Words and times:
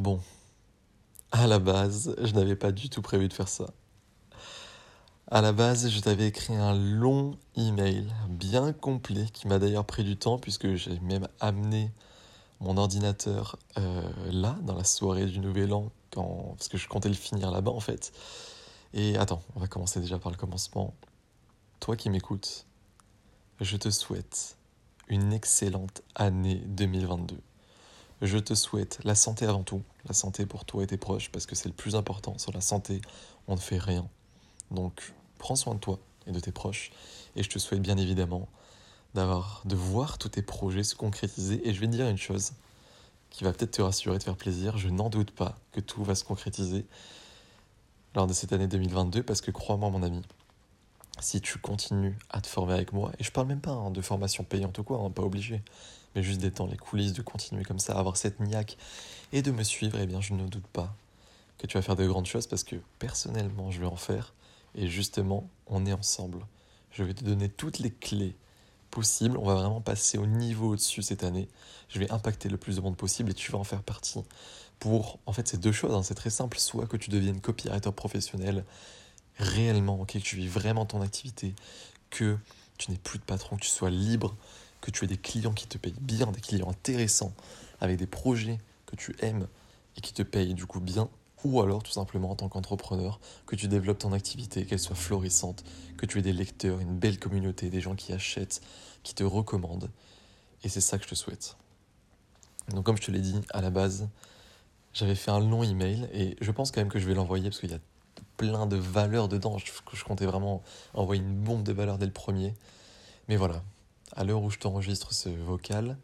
Bon, 0.00 0.18
à 1.30 1.46
la 1.46 1.58
base, 1.58 2.16
je 2.22 2.32
n'avais 2.32 2.56
pas 2.56 2.72
du 2.72 2.88
tout 2.88 3.02
prévu 3.02 3.28
de 3.28 3.34
faire 3.34 3.48
ça. 3.48 3.66
À 5.30 5.42
la 5.42 5.52
base, 5.52 5.90
je 5.90 6.00
t'avais 6.00 6.26
écrit 6.26 6.56
un 6.56 6.72
long 6.72 7.36
email 7.54 8.10
bien 8.30 8.72
complet 8.72 9.26
qui 9.30 9.46
m'a 9.46 9.58
d'ailleurs 9.58 9.84
pris 9.84 10.02
du 10.02 10.16
temps 10.16 10.38
puisque 10.38 10.74
j'ai 10.74 10.98
même 11.00 11.28
amené 11.38 11.90
mon 12.60 12.78
ordinateur 12.78 13.58
euh, 13.76 14.00
là, 14.32 14.56
dans 14.62 14.74
la 14.74 14.84
soirée 14.84 15.26
du 15.26 15.38
Nouvel 15.38 15.74
An, 15.74 15.92
quand... 16.14 16.54
parce 16.56 16.68
que 16.68 16.78
je 16.78 16.88
comptais 16.88 17.10
le 17.10 17.14
finir 17.14 17.50
là-bas 17.50 17.72
en 17.72 17.80
fait. 17.80 18.10
Et 18.94 19.18
attends, 19.18 19.42
on 19.54 19.60
va 19.60 19.66
commencer 19.66 20.00
déjà 20.00 20.18
par 20.18 20.32
le 20.32 20.38
commencement. 20.38 20.94
Toi 21.78 21.94
qui 21.96 22.08
m'écoutes, 22.08 22.64
je 23.60 23.76
te 23.76 23.90
souhaite 23.90 24.56
une 25.08 25.34
excellente 25.34 26.00
année 26.14 26.62
2022. 26.68 27.36
Je 28.22 28.38
te 28.38 28.54
souhaite 28.54 28.98
la 29.04 29.14
santé 29.14 29.46
avant 29.46 29.62
tout, 29.62 29.82
la 30.06 30.14
santé 30.14 30.44
pour 30.44 30.64
toi 30.64 30.82
et 30.82 30.86
tes 30.86 30.98
proches, 30.98 31.30
parce 31.30 31.46
que 31.46 31.54
c'est 31.54 31.68
le 31.68 31.74
plus 31.74 31.96
important. 31.96 32.36
Sans 32.38 32.52
la 32.52 32.60
santé, 32.60 33.00
on 33.48 33.54
ne 33.54 33.60
fait 33.60 33.78
rien. 33.78 34.06
Donc, 34.70 35.14
prends 35.38 35.56
soin 35.56 35.74
de 35.74 35.80
toi 35.80 35.98
et 36.26 36.32
de 36.32 36.40
tes 36.40 36.52
proches. 36.52 36.90
Et 37.36 37.42
je 37.42 37.48
te 37.48 37.58
souhaite 37.58 37.80
bien 37.80 37.96
évidemment 37.96 38.48
de 39.14 39.74
voir 39.74 40.18
tous 40.18 40.28
tes 40.28 40.42
projets 40.42 40.84
se 40.84 40.94
concrétiser. 40.94 41.66
Et 41.66 41.72
je 41.72 41.80
vais 41.80 41.86
te 41.86 41.92
dire 41.92 42.08
une 42.08 42.18
chose 42.18 42.52
qui 43.30 43.44
va 43.44 43.52
peut-être 43.52 43.72
te 43.72 43.82
rassurer, 43.82 44.18
te 44.18 44.24
faire 44.24 44.36
plaisir. 44.36 44.76
Je 44.76 44.88
n'en 44.88 45.08
doute 45.08 45.30
pas 45.30 45.56
que 45.72 45.80
tout 45.80 46.04
va 46.04 46.14
se 46.14 46.24
concrétiser 46.24 46.84
lors 48.14 48.26
de 48.26 48.32
cette 48.32 48.52
année 48.52 48.66
2022, 48.66 49.22
parce 49.22 49.40
que 49.40 49.50
crois-moi, 49.50 49.88
mon 49.90 50.02
ami, 50.02 50.20
si 51.20 51.40
tu 51.40 51.58
continues 51.58 52.18
à 52.28 52.40
te 52.40 52.48
former 52.48 52.74
avec 52.74 52.92
moi, 52.92 53.12
et 53.18 53.24
je 53.24 53.30
parle 53.30 53.46
même 53.46 53.60
pas 53.60 53.70
hein, 53.70 53.90
de 53.90 54.00
formation 54.00 54.42
payante 54.42 54.78
ou 54.78 54.82
quoi, 54.82 54.98
hein, 54.98 55.10
pas 55.10 55.22
obligé, 55.22 55.62
mais 56.14 56.22
juste 56.22 56.40
dans 56.40 56.66
les 56.66 56.76
coulisses, 56.76 57.12
de 57.12 57.22
continuer 57.22 57.64
comme 57.64 57.78
ça, 57.78 57.98
avoir 57.98 58.16
cette 58.16 58.40
niaque 58.40 58.76
et 59.32 59.42
de 59.42 59.50
me 59.50 59.62
suivre, 59.62 59.98
eh 60.00 60.06
bien 60.06 60.20
je 60.20 60.34
ne 60.34 60.46
doute 60.46 60.66
pas 60.66 60.94
que 61.58 61.66
tu 61.66 61.76
vas 61.76 61.82
faire 61.82 61.96
de 61.96 62.06
grandes 62.06 62.26
choses 62.26 62.46
parce 62.46 62.64
que 62.64 62.76
personnellement 62.98 63.70
je 63.70 63.80
vais 63.80 63.86
en 63.86 63.96
faire 63.96 64.32
et 64.74 64.88
justement 64.88 65.48
on 65.66 65.86
est 65.86 65.92
ensemble. 65.92 66.46
Je 66.90 67.04
vais 67.04 67.14
te 67.14 67.24
donner 67.24 67.48
toutes 67.48 67.78
les 67.78 67.90
clés 67.90 68.34
possibles, 68.90 69.36
on 69.38 69.44
va 69.44 69.54
vraiment 69.54 69.80
passer 69.80 70.18
au 70.18 70.26
niveau 70.26 70.70
au-dessus 70.72 71.02
cette 71.02 71.22
année. 71.22 71.48
Je 71.88 71.98
vais 71.98 72.10
impacter 72.10 72.48
le 72.48 72.56
plus 72.56 72.76
de 72.76 72.80
monde 72.80 72.96
possible 72.96 73.30
et 73.30 73.34
tu 73.34 73.52
vas 73.52 73.58
en 73.58 73.64
faire 73.64 73.82
partie. 73.82 74.20
Pour, 74.78 75.18
en 75.26 75.32
fait, 75.32 75.46
c'est 75.46 75.60
deux 75.60 75.72
choses, 75.72 75.94
hein. 75.94 76.02
c'est 76.02 76.14
très 76.14 76.30
simple, 76.30 76.58
soit 76.58 76.86
que 76.86 76.96
tu 76.96 77.10
deviennes 77.10 77.40
copywriter 77.40 77.92
professionnel 77.92 78.64
réellement, 79.38 80.04
que 80.04 80.18
tu 80.18 80.36
vis 80.36 80.48
vraiment 80.48 80.86
ton 80.86 81.02
activité, 81.02 81.54
que 82.10 82.36
tu 82.78 82.90
n'es 82.90 82.96
plus 82.96 83.18
de 83.18 83.24
patron, 83.24 83.56
que 83.56 83.62
tu 83.62 83.68
sois 83.68 83.90
libre, 83.90 84.34
que 84.80 84.90
tu 84.90 85.04
aies 85.04 85.08
des 85.08 85.16
clients 85.16 85.52
qui 85.52 85.66
te 85.66 85.78
payent 85.78 85.94
bien, 86.00 86.26
des 86.26 86.40
clients 86.40 86.70
intéressants, 86.70 87.32
avec 87.80 87.98
des 87.98 88.06
projets 88.06 88.58
que 88.86 88.96
tu 88.96 89.14
aimes 89.20 89.46
et 89.96 90.00
qui 90.00 90.12
te 90.12 90.22
payent 90.22 90.54
du 90.54 90.66
coup 90.66 90.80
bien, 90.80 91.08
ou 91.44 91.60
alors 91.60 91.82
tout 91.82 91.92
simplement 91.92 92.30
en 92.30 92.36
tant 92.36 92.48
qu'entrepreneur, 92.48 93.20
que 93.46 93.56
tu 93.56 93.68
développes 93.68 93.98
ton 93.98 94.12
activité, 94.12 94.64
qu'elle 94.66 94.78
soit 94.78 94.96
florissante, 94.96 95.64
que 95.96 96.06
tu 96.06 96.18
aies 96.18 96.22
des 96.22 96.32
lecteurs, 96.32 96.80
une 96.80 96.98
belle 96.98 97.18
communauté, 97.18 97.70
des 97.70 97.80
gens 97.80 97.94
qui 97.94 98.12
achètent, 98.12 98.60
qui 99.02 99.14
te 99.14 99.24
recommandent. 99.24 99.90
Et 100.62 100.68
c'est 100.68 100.80
ça 100.80 100.98
que 100.98 101.04
je 101.04 101.10
te 101.10 101.14
souhaite. 101.14 101.56
Donc 102.68 102.84
comme 102.84 102.96
je 102.96 103.02
te 103.02 103.10
l'ai 103.10 103.20
dit 103.20 103.40
à 103.50 103.60
la 103.60 103.70
base, 103.70 104.08
j'avais 104.92 105.14
fait 105.14 105.30
un 105.30 105.40
long 105.40 105.62
email 105.62 106.08
et 106.12 106.36
je 106.40 106.50
pense 106.50 106.70
quand 106.70 106.80
même 106.80 106.90
que 106.90 106.98
je 106.98 107.06
vais 107.06 107.14
l'envoyer 107.14 107.44
parce 107.44 107.60
qu'il 107.60 107.70
y 107.70 107.74
a 107.74 107.80
plein 108.36 108.66
de 108.66 108.76
valeurs 108.76 109.28
dedans. 109.28 109.56
Je, 109.58 109.66
je 109.92 110.04
comptais 110.04 110.26
vraiment 110.26 110.62
envoyer 110.94 111.22
une 111.22 111.34
bombe 111.34 111.62
de 111.62 111.72
valeurs 111.72 111.98
dès 111.98 112.06
le 112.06 112.12
premier. 112.12 112.54
Mais 113.28 113.36
voilà, 113.36 113.62
à 114.16 114.24
l'heure 114.24 114.42
où 114.42 114.50
je 114.50 114.58
t'enregistre 114.58 115.12
ce 115.12 115.28
vocal, 115.28 115.96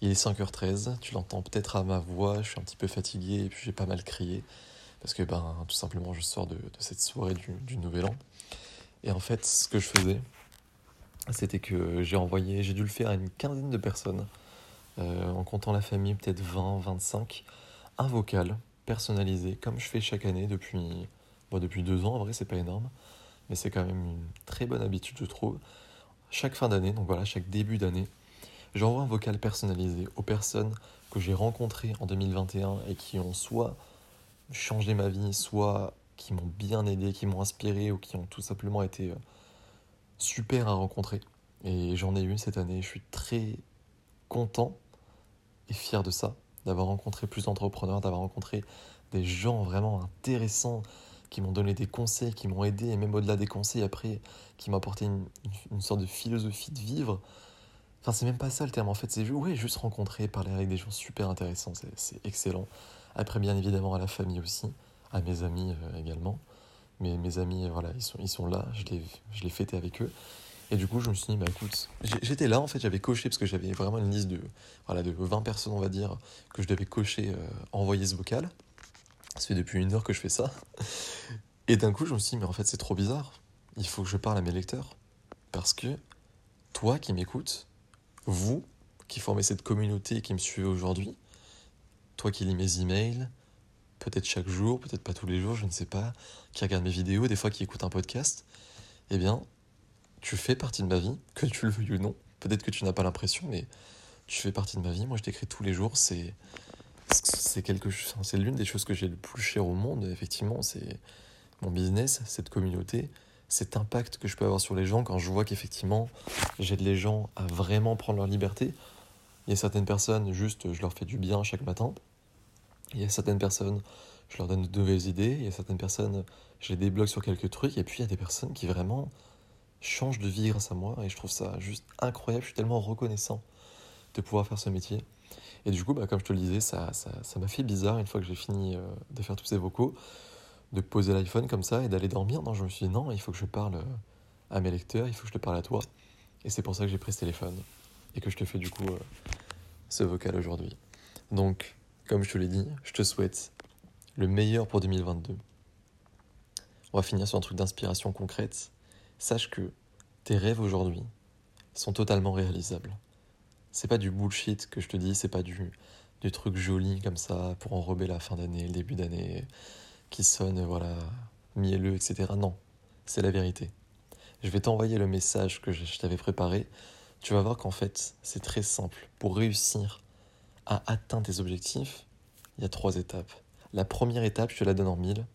il 0.00 0.10
est 0.10 0.20
5h13, 0.20 0.98
tu 1.00 1.14
l'entends 1.14 1.42
peut-être 1.42 1.76
à 1.76 1.82
ma 1.82 1.98
voix, 1.98 2.42
je 2.42 2.50
suis 2.50 2.60
un 2.60 2.62
petit 2.62 2.76
peu 2.76 2.86
fatigué 2.86 3.44
et 3.44 3.48
puis 3.48 3.60
j'ai 3.64 3.72
pas 3.72 3.86
mal 3.86 4.02
crié. 4.04 4.42
Parce 5.00 5.14
que 5.14 5.22
ben 5.22 5.54
tout 5.68 5.74
simplement 5.74 6.12
je 6.12 6.20
sors 6.20 6.46
de, 6.46 6.58
cette 6.78 7.00
soirée 7.00 7.34
du, 7.34 7.76
Nouvel 7.76 8.06
An. 8.06 8.14
Et 9.04 9.10
en 9.10 9.20
fait 9.20 9.44
ce 9.44 9.68
que 9.68 9.78
je 9.78 9.88
faisais, 9.88 10.20
c'était 11.30 11.60
que 11.60 12.02
j'ai 12.02 12.16
envoyé, 12.16 12.62
j'ai 12.62 12.74
dû 12.74 12.82
le 12.82 12.88
faire 12.88 13.08
à 13.08 13.14
une 13.14 13.30
quinzaine 13.30 13.70
de 13.70 13.76
personnes, 13.76 14.26
euh, 14.98 15.30
en 15.30 15.44
comptant 15.44 15.72
la 15.72 15.80
famille, 15.80 16.14
peut-être 16.14 16.40
20, 16.40 16.80
25, 16.80 17.44
un 17.98 18.06
vocal 18.06 18.58
personnalisé, 18.84 19.56
comme 19.56 19.78
je 19.78 19.88
fais 19.88 20.00
chaque 20.00 20.24
année 20.24 20.46
depuis, 20.46 21.06
depuis 21.52 21.82
deux 21.82 22.04
ans, 22.04 22.14
en 22.14 22.18
vrai 22.18 22.32
c'est 22.32 22.44
pas 22.44 22.56
énorme, 22.56 22.88
mais 23.48 23.56
c'est 23.56 23.70
quand 23.70 23.84
même 23.84 24.04
une 24.04 24.26
très 24.44 24.66
bonne 24.66 24.82
habitude 24.82 25.16
je 25.18 25.24
trouve 25.24 25.58
chaque 26.30 26.54
fin 26.54 26.68
d'année, 26.68 26.92
donc 26.92 27.06
voilà, 27.06 27.24
chaque 27.24 27.48
début 27.48 27.78
d'année, 27.78 28.06
j'envoie 28.74 29.02
un 29.02 29.06
vocal 29.06 29.38
personnalisé 29.38 30.08
aux 30.16 30.22
personnes 30.22 30.72
que 31.10 31.20
j'ai 31.20 31.34
rencontrées 31.34 31.94
en 32.00 32.06
2021 32.06 32.78
et 32.88 32.94
qui 32.94 33.18
ont 33.18 33.32
soit 33.32 33.76
changé 34.52 34.94
ma 34.94 35.08
vie, 35.08 35.32
soit 35.32 35.94
qui 36.16 36.32
m'ont 36.32 36.50
bien 36.58 36.86
aidé, 36.86 37.12
qui 37.12 37.26
m'ont 37.26 37.40
inspiré 37.40 37.90
ou 37.90 37.98
qui 37.98 38.16
ont 38.16 38.26
tout 38.26 38.40
simplement 38.40 38.82
été 38.82 39.10
euh, 39.10 39.16
super 40.18 40.68
à 40.68 40.72
rencontrer. 40.72 41.20
Et 41.64 41.96
j'en 41.96 42.16
ai 42.16 42.22
eu 42.22 42.38
cette 42.38 42.58
année. 42.58 42.82
Je 42.82 42.86
suis 42.86 43.02
très 43.10 43.56
content 44.28 44.76
et 45.68 45.74
fier 45.74 46.02
de 46.02 46.10
ça, 46.10 46.34
d'avoir 46.64 46.86
rencontré 46.86 47.26
plus 47.26 47.44
d'entrepreneurs, 47.44 48.00
d'avoir 48.00 48.20
rencontré 48.20 48.64
des 49.12 49.24
gens 49.24 49.62
vraiment 49.62 50.02
intéressants 50.02 50.82
qui 51.30 51.40
m'ont 51.40 51.52
donné 51.52 51.74
des 51.74 51.86
conseils, 51.86 52.32
qui 52.32 52.48
m'ont 52.48 52.64
aidé, 52.64 52.88
et 52.88 52.96
même 52.96 53.14
au-delà 53.14 53.36
des 53.36 53.46
conseils, 53.46 53.82
après, 53.82 54.20
qui 54.56 54.70
m'ont 54.70 54.76
apporté 54.76 55.06
une, 55.06 55.24
une, 55.70 55.80
sorte 55.80 56.00
de 56.00 56.06
philosophie 56.06 56.70
de 56.70 56.78
vivre. 56.78 57.20
Enfin, 58.02 58.12
c'est 58.12 58.26
même 58.26 58.38
pas 58.38 58.50
ça 58.50 58.64
le 58.64 58.70
terme, 58.70 58.88
en 58.88 58.94
fait, 58.94 59.10
c'est 59.10 59.28
ouais, 59.30 59.56
juste 59.56 59.76
rencontrer, 59.76 60.28
parler 60.28 60.52
avec 60.52 60.68
des 60.68 60.76
gens 60.76 60.90
super 60.90 61.28
intéressants, 61.28 61.72
c'est 61.96 62.24
excellent. 62.24 62.66
Après, 63.14 63.40
bien 63.40 63.56
évidemment, 63.56 63.94
à 63.94 63.98
la 63.98 64.06
famille 64.06 64.40
aussi, 64.40 64.66
à 65.12 65.20
mes 65.20 65.42
amis 65.42 65.72
euh, 65.82 65.98
également. 65.98 66.38
Mais 67.00 67.16
mes 67.18 67.38
amis, 67.38 67.68
voilà, 67.68 67.90
ils 67.94 68.02
sont, 68.02 68.18
ils 68.20 68.28
sont 68.28 68.46
là, 68.46 68.66
je 68.72 69.42
l'ai 69.42 69.50
fêté 69.50 69.76
avec 69.76 70.00
eux. 70.00 70.10
Et 70.70 70.76
du 70.76 70.88
coup, 70.88 71.00
je 71.00 71.08
me 71.08 71.14
suis 71.14 71.26
dit, 71.28 71.36
bah 71.36 71.46
écoute, 71.48 71.88
j'étais 72.22 72.48
là, 72.48 72.60
en 72.60 72.66
fait, 72.66 72.80
j'avais 72.80 72.98
coché, 72.98 73.28
parce 73.28 73.38
que 73.38 73.46
j'avais 73.46 73.70
vraiment 73.72 73.98
une 73.98 74.10
liste 74.10 74.28
de, 74.28 74.40
voilà, 74.86 75.02
de 75.02 75.12
20 75.12 75.42
personnes, 75.42 75.72
on 75.72 75.78
va 75.78 75.88
dire, 75.88 76.18
que 76.52 76.62
je 76.62 76.66
devais 76.66 76.86
cocher, 76.86 77.30
euh, 77.30 77.48
envoyer 77.72 78.04
ce 78.06 78.16
vocal. 78.16 78.48
Ça 79.36 79.48
fait 79.48 79.54
depuis 79.54 79.80
une 79.80 79.92
heure 79.92 80.04
que 80.04 80.12
je 80.12 80.20
fais 80.20 80.28
ça. 80.28 80.52
Et 81.68 81.76
d'un 81.76 81.92
coup, 81.92 82.06
je 82.06 82.14
me 82.14 82.18
suis 82.18 82.30
dit, 82.30 82.36
mais 82.38 82.46
en 82.46 82.52
fait, 82.52 82.66
c'est 82.66 82.76
trop 82.76 82.94
bizarre. 82.94 83.32
Il 83.76 83.86
faut 83.86 84.02
que 84.02 84.08
je 84.08 84.16
parle 84.16 84.38
à 84.38 84.40
mes 84.40 84.52
lecteurs. 84.52 84.96
Parce 85.52 85.74
que 85.74 85.88
toi 86.72 86.98
qui 86.98 87.12
m'écoutes, 87.12 87.66
vous 88.26 88.64
qui 89.08 89.20
formez 89.20 89.42
cette 89.42 89.62
communauté 89.62 90.16
et 90.16 90.22
qui 90.22 90.32
me 90.32 90.38
suivez 90.38 90.66
aujourd'hui, 90.66 91.16
toi 92.16 92.30
qui 92.30 92.44
lis 92.44 92.54
mes 92.54 92.80
emails, 92.80 93.28
peut-être 93.98 94.24
chaque 94.24 94.48
jour, 94.48 94.80
peut-être 94.80 95.02
pas 95.02 95.14
tous 95.14 95.26
les 95.26 95.40
jours, 95.40 95.54
je 95.54 95.66
ne 95.66 95.70
sais 95.70 95.86
pas, 95.86 96.12
qui 96.52 96.64
regarde 96.64 96.84
mes 96.84 96.90
vidéos, 96.90 97.28
des 97.28 97.36
fois 97.36 97.50
qui 97.50 97.62
écoute 97.62 97.84
un 97.84 97.88
podcast, 97.88 98.44
eh 99.10 99.18
bien, 99.18 99.42
tu 100.20 100.36
fais 100.36 100.56
partie 100.56 100.82
de 100.82 100.88
ma 100.88 100.98
vie, 100.98 101.16
que 101.34 101.46
tu 101.46 101.66
le 101.66 101.72
veuilles 101.72 101.92
ou 101.92 101.98
non. 101.98 102.14
Peut-être 102.40 102.62
que 102.62 102.70
tu 102.70 102.84
n'as 102.84 102.92
pas 102.92 103.02
l'impression, 103.02 103.46
mais 103.48 103.66
tu 104.26 104.40
fais 104.42 104.52
partie 104.52 104.76
de 104.76 104.82
ma 104.82 104.90
vie. 104.90 105.06
Moi, 105.06 105.16
je 105.16 105.22
t'écris 105.22 105.46
tous 105.46 105.62
les 105.62 105.72
jours. 105.72 105.96
C'est 105.96 106.34
c'est 108.22 108.36
l'une 108.36 108.56
des 108.56 108.64
choses 108.64 108.84
que 108.84 108.94
j'ai 108.94 109.08
le 109.08 109.16
plus 109.16 109.42
cher 109.42 109.66
au 109.66 109.74
monde, 109.74 110.04
effectivement, 110.04 110.62
c'est 110.62 110.98
mon 111.62 111.70
business, 111.70 112.20
cette 112.26 112.48
communauté, 112.48 113.08
cet 113.48 113.76
impact 113.76 114.18
que 114.18 114.28
je 114.28 114.36
peux 114.36 114.44
avoir 114.44 114.60
sur 114.60 114.74
les 114.74 114.86
gens 114.86 115.04
quand 115.04 115.18
je 115.18 115.30
vois 115.30 115.44
qu'effectivement 115.44 116.08
j'aide 116.58 116.80
les 116.80 116.96
gens 116.96 117.30
à 117.36 117.46
vraiment 117.46 117.96
prendre 117.96 118.18
leur 118.18 118.26
liberté. 118.26 118.74
Il 119.46 119.50
y 119.50 119.52
a 119.52 119.56
certaines 119.56 119.84
personnes, 119.84 120.32
juste 120.32 120.72
je 120.72 120.80
leur 120.82 120.92
fais 120.92 121.04
du 121.04 121.18
bien 121.18 121.42
chaque 121.44 121.62
matin. 121.62 121.94
Il 122.94 123.00
y 123.00 123.04
a 123.04 123.08
certaines 123.08 123.38
personnes, 123.38 123.80
je 124.28 124.38
leur 124.38 124.48
donne 124.48 124.66
de 124.66 124.78
nouvelles 124.78 125.06
idées. 125.06 125.36
Il 125.38 125.44
y 125.44 125.46
a 125.46 125.52
certaines 125.52 125.78
personnes, 125.78 126.24
je 126.60 126.70
les 126.70 126.76
débloque 126.76 127.08
sur 127.08 127.22
quelques 127.22 127.50
trucs. 127.50 127.78
Et 127.78 127.84
puis 127.84 127.98
il 127.98 128.02
y 128.02 128.04
a 128.04 128.08
des 128.08 128.16
personnes 128.16 128.52
qui 128.52 128.66
vraiment 128.66 129.10
changent 129.80 130.18
de 130.18 130.28
vie 130.28 130.48
grâce 130.48 130.72
à 130.72 130.74
moi. 130.74 130.96
Et 131.04 131.08
je 131.08 131.16
trouve 131.16 131.30
ça 131.30 131.58
juste 131.60 131.84
incroyable. 132.00 132.42
Je 132.42 132.48
suis 132.48 132.56
tellement 132.56 132.80
reconnaissant 132.80 133.40
de 134.14 134.20
pouvoir 134.20 134.46
faire 134.46 134.58
ce 134.58 134.70
métier. 134.70 135.04
Et 135.64 135.70
du 135.70 135.84
coup, 135.84 135.94
bah, 135.94 136.06
comme 136.06 136.20
je 136.20 136.24
te 136.24 136.32
le 136.32 136.38
disais, 136.38 136.60
ça 136.60 136.86
m'a 136.86 136.92
ça, 136.92 137.40
fait 137.48 137.62
bizarre 137.62 137.98
une 137.98 138.06
fois 138.06 138.20
que 138.20 138.26
j'ai 138.26 138.34
fini 138.34 138.76
euh, 138.76 138.80
de 139.10 139.22
faire 139.22 139.36
tous 139.36 139.46
ces 139.46 139.56
vocaux, 139.56 139.94
de 140.72 140.80
poser 140.80 141.12
l'iPhone 141.12 141.46
comme 141.46 141.62
ça 141.62 141.82
et 141.82 141.88
d'aller 141.88 142.08
dormir. 142.08 142.42
Non, 142.42 142.54
je 142.54 142.64
me 142.64 142.68
suis 142.68 142.86
dit 142.86 142.92
non, 142.92 143.10
il 143.10 143.20
faut 143.20 143.32
que 143.32 143.38
je 143.38 143.46
parle 143.46 143.76
euh, 143.76 143.82
à 144.50 144.60
mes 144.60 144.70
lecteurs, 144.70 145.08
il 145.08 145.14
faut 145.14 145.22
que 145.22 145.28
je 145.28 145.32
te 145.32 145.38
parle 145.38 145.56
à 145.56 145.62
toi. 145.62 145.80
Et 146.44 146.50
c'est 146.50 146.62
pour 146.62 146.74
ça 146.76 146.84
que 146.84 146.88
j'ai 146.88 146.98
pris 146.98 147.12
ce 147.12 147.20
téléphone 147.20 147.56
et 148.14 148.20
que 148.20 148.30
je 148.30 148.36
te 148.36 148.44
fais 148.44 148.58
du 148.58 148.70
coup 148.70 148.86
euh, 148.86 148.98
ce 149.88 150.04
vocal 150.04 150.36
aujourd'hui. 150.36 150.76
Donc, 151.32 151.76
comme 152.06 152.22
je 152.22 152.32
te 152.32 152.38
l'ai 152.38 152.48
dit, 152.48 152.66
je 152.84 152.92
te 152.92 153.02
souhaite 153.02 153.52
le 154.16 154.28
meilleur 154.28 154.66
pour 154.66 154.80
2022. 154.80 155.36
On 156.92 156.98
va 156.98 157.02
finir 157.02 157.26
sur 157.26 157.36
un 157.36 157.40
truc 157.40 157.58
d'inspiration 157.58 158.12
concrète. 158.12 158.70
Sache 159.18 159.50
que 159.50 159.70
tes 160.24 160.36
rêves 160.36 160.60
aujourd'hui 160.60 161.02
sont 161.74 161.92
totalement 161.92 162.32
réalisables. 162.32 162.96
C'est 163.76 163.88
pas 163.88 163.98
du 163.98 164.10
bullshit 164.10 164.70
que 164.70 164.80
je 164.80 164.88
te 164.88 164.96
dis, 164.96 165.14
c'est 165.14 165.28
pas 165.28 165.42
du, 165.42 165.70
truc 166.32 166.56
joli 166.56 166.98
comme 167.02 167.18
ça 167.18 167.56
pour 167.58 167.74
enrober 167.74 168.06
la 168.06 168.18
fin 168.18 168.34
d'année, 168.34 168.62
le 168.62 168.72
début 168.72 168.94
d'année, 168.94 169.44
qui 170.08 170.24
sonne, 170.24 170.64
voilà, 170.64 170.96
mielleux, 171.56 171.94
etc. 171.94 172.32
Non, 172.38 172.56
c'est 173.04 173.20
la 173.20 173.30
vérité. 173.30 173.70
Je 174.42 174.48
vais 174.48 174.60
t'envoyer 174.60 174.96
le 174.96 175.06
message 175.06 175.60
que 175.60 175.72
je 175.72 175.98
t'avais 175.98 176.16
préparé. 176.16 176.66
Tu 177.20 177.34
vas 177.34 177.42
voir 177.42 177.58
qu'en 177.58 177.70
fait, 177.70 178.14
c'est 178.22 178.42
très 178.42 178.62
simple. 178.62 179.10
Pour 179.18 179.36
réussir 179.36 180.02
à 180.64 180.82
atteindre 180.90 181.26
tes 181.26 181.40
objectifs, 181.40 182.06
il 182.56 182.62
y 182.62 182.64
a 182.64 182.70
trois 182.70 182.96
étapes. 182.96 183.30
La 183.74 183.84
première 183.84 184.24
étape, 184.24 184.52
je 184.52 184.56
te 184.56 184.64
la 184.64 184.72
donne 184.72 184.88
en 184.88 184.96
mille, 184.96 185.26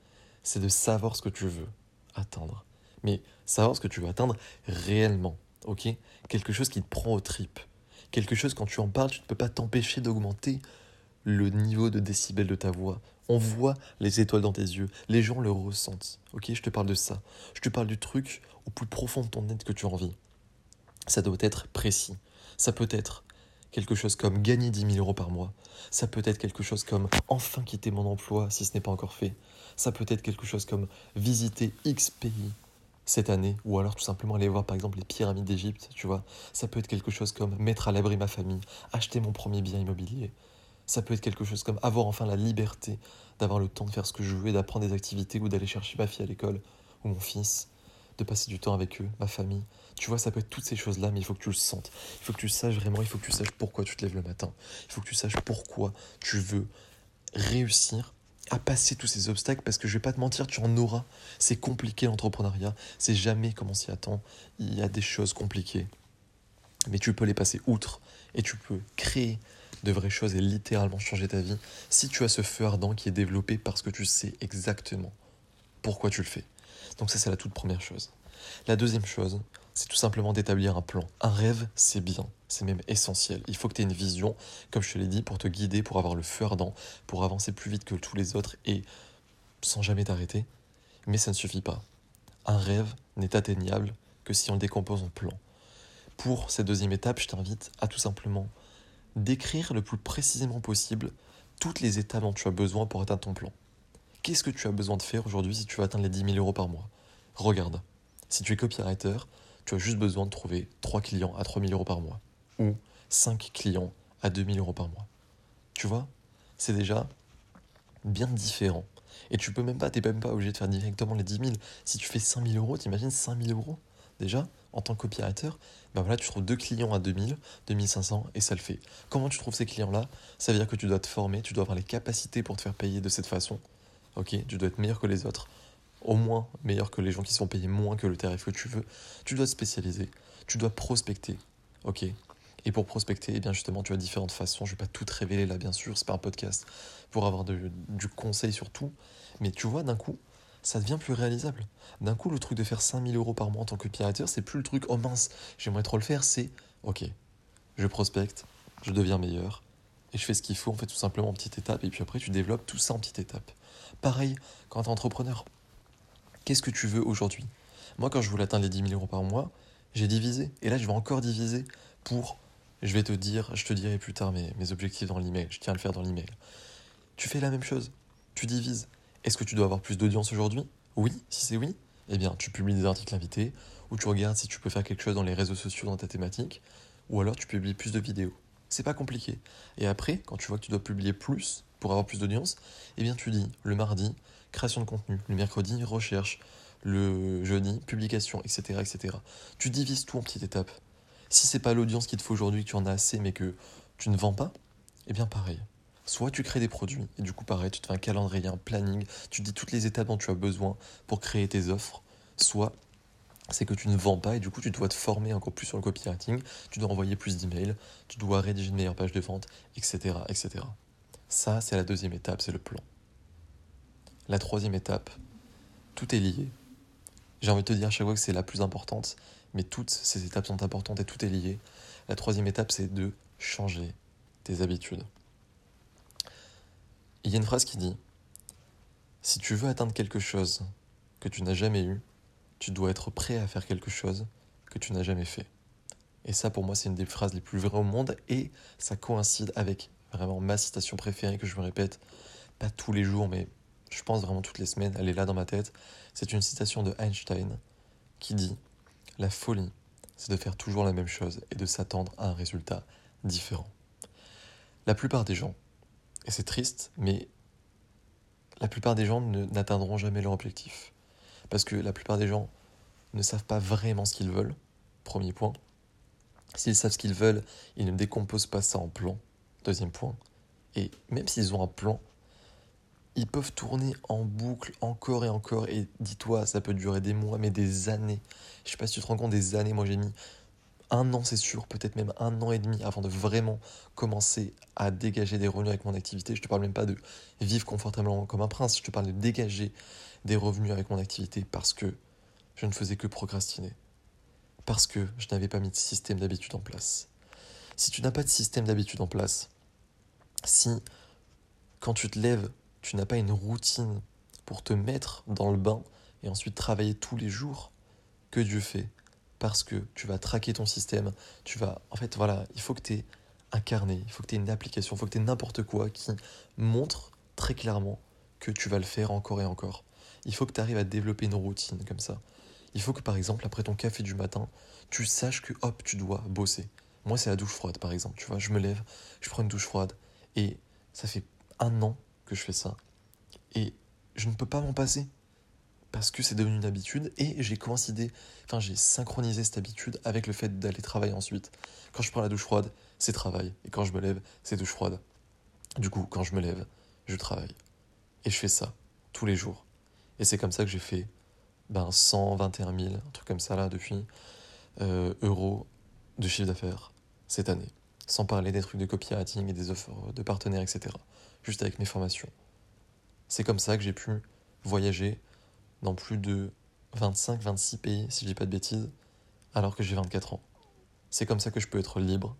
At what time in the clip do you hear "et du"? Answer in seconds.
207.19-207.31, 214.35-214.49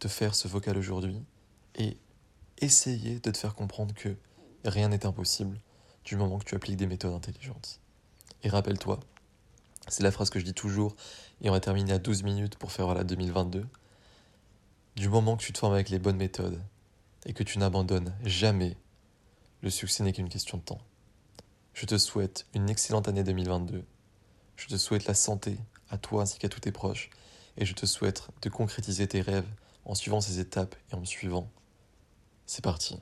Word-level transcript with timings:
de 0.00 0.08
faire 0.08 0.34
ce 0.34 0.48
vocal 0.48 0.76
aujourd'hui 0.76 1.22
et 1.74 1.96
essayer 2.58 3.20
de 3.20 3.30
te 3.30 3.36
faire 3.36 3.54
comprendre 3.54 3.94
que 3.94 4.16
rien 4.64 4.88
n'est 4.88 5.06
impossible 5.06 5.60
du 6.04 6.16
moment 6.16 6.38
que 6.38 6.44
tu 6.44 6.54
appliques 6.54 6.76
des 6.76 6.86
méthodes 6.86 7.12
intelligentes. 7.12 7.80
Et 8.42 8.48
rappelle-toi, 8.48 9.00
c'est 9.88 10.02
la 10.02 10.10
phrase 10.10 10.30
que 10.30 10.38
je 10.38 10.44
dis 10.44 10.54
toujours, 10.54 10.96
et 11.40 11.48
on 11.48 11.52
va 11.52 11.60
terminer 11.60 11.92
à 11.92 11.98
12 11.98 12.22
minutes 12.22 12.56
pour 12.56 12.72
faire 12.72 12.86
voilà 12.86 13.04
2022. 13.04 13.66
Du 14.96 15.08
moment 15.08 15.36
que 15.36 15.42
tu 15.42 15.52
te 15.52 15.58
formes 15.58 15.74
avec 15.74 15.90
les 15.90 15.98
bonnes 15.98 16.16
méthodes 16.16 16.60
et 17.28 17.34
que 17.34 17.44
tu 17.44 17.58
n'abandonnes 17.58 18.12
jamais, 18.24 18.76
le 19.60 19.70
succès 19.70 20.02
n'est 20.02 20.12
qu'une 20.12 20.30
question 20.30 20.58
de 20.58 20.62
temps. 20.62 20.80
Je 21.74 21.86
te 21.86 21.98
souhaite 21.98 22.46
une 22.54 22.68
excellente 22.70 23.06
année 23.06 23.22
2022. 23.22 23.84
Je 24.56 24.66
te 24.66 24.76
souhaite 24.76 25.06
la 25.06 25.14
santé 25.14 25.58
à 25.90 25.98
toi 25.98 26.22
ainsi 26.22 26.38
qu'à 26.38 26.48
tous 26.48 26.60
tes 26.60 26.72
proches. 26.72 27.10
Et 27.58 27.66
je 27.66 27.74
te 27.74 27.86
souhaite 27.86 28.26
de 28.42 28.48
concrétiser 28.48 29.06
tes 29.06 29.20
rêves 29.20 29.48
en 29.84 29.94
suivant 29.94 30.20
ces 30.20 30.40
étapes 30.40 30.74
et 30.90 30.94
en 30.94 31.00
me 31.00 31.04
suivant. 31.04 31.48
C'est 32.46 32.64
parti. 32.64 32.98